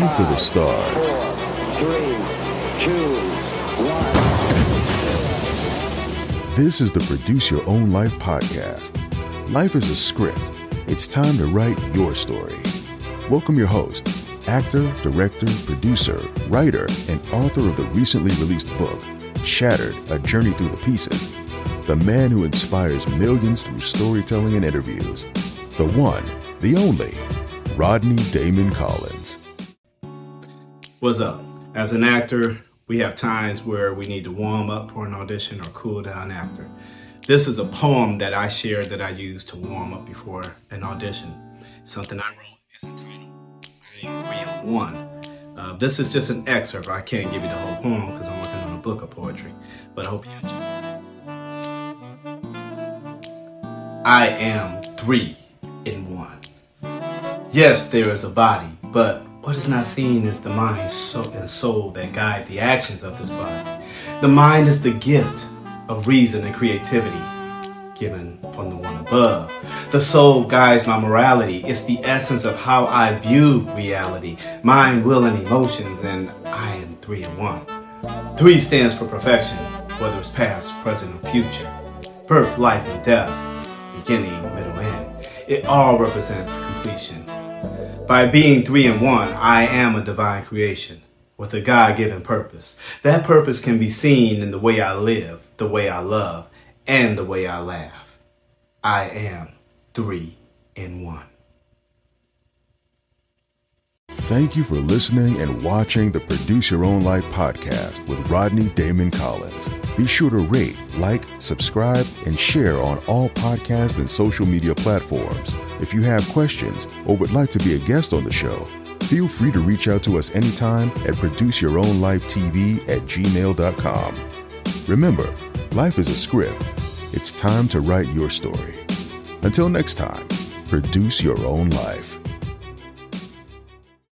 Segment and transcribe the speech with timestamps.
[0.00, 1.12] go for the stars.
[6.56, 8.98] This is the Produce Your Own Life podcast.
[9.52, 10.60] Life is a script.
[10.88, 12.56] It's time to write your story.
[13.30, 14.08] Welcome your host,
[14.48, 16.18] actor, director, producer,
[16.48, 19.00] writer, and author of the recently released book,
[19.44, 21.32] Shattered A Journey Through the Pieces.
[21.86, 25.24] The man who inspires millions through storytelling and interviews.
[25.76, 26.24] The one,
[26.60, 27.14] the only,
[27.76, 29.38] Rodney Damon Collins.
[31.04, 31.38] What's up?
[31.74, 32.56] As an actor,
[32.86, 36.30] we have times where we need to warm up for an audition or cool down
[36.30, 36.66] after.
[37.26, 40.82] This is a poem that I shared that I use to warm up before an
[40.82, 41.60] audition.
[41.84, 43.68] Something I wrote is entitled
[44.02, 44.96] I Ain't One.
[45.58, 46.88] Uh, this is just an excerpt.
[46.88, 49.52] I can't give you the whole poem because I'm working on a book of poetry,
[49.94, 50.56] but I hope you enjoy.
[54.06, 55.36] I am three
[55.84, 56.38] in one.
[57.52, 61.90] Yes, there is a body, but what is not seen is the mind and soul
[61.90, 63.84] that guide the actions of this body.
[64.22, 65.46] The mind is the gift
[65.88, 67.22] of reason and creativity
[67.94, 69.52] given from the one above.
[69.92, 71.58] The soul guides my morality.
[71.58, 76.90] It's the essence of how I view reality, mind, will, and emotions, and I am
[76.90, 77.66] three in one.
[78.38, 79.58] Three stands for perfection,
[79.98, 81.70] whether it's past, present, or future.
[82.26, 83.30] Birth, life, and death,
[83.94, 85.28] beginning, middle, end.
[85.46, 87.33] It all represents completion.
[88.06, 91.00] By being three in one, I am a divine creation
[91.38, 92.78] with a God given purpose.
[93.02, 96.50] That purpose can be seen in the way I live, the way I love,
[96.86, 98.18] and the way I laugh.
[98.82, 99.52] I am
[99.94, 100.36] three
[100.76, 101.24] in one.
[104.24, 109.10] Thank you for listening and watching the Produce Your Own Life podcast with Rodney Damon
[109.10, 109.68] Collins.
[109.98, 115.54] Be sure to rate, like, subscribe, and share on all podcast and social media platforms.
[115.78, 118.64] If you have questions or would like to be a guest on the show,
[119.02, 124.28] feel free to reach out to us anytime at produceyourownlifetv at gmail.com.
[124.88, 125.34] Remember,
[125.72, 126.64] life is a script.
[127.12, 128.74] It's time to write your story.
[129.42, 130.26] Until next time,
[130.64, 132.18] produce your own life.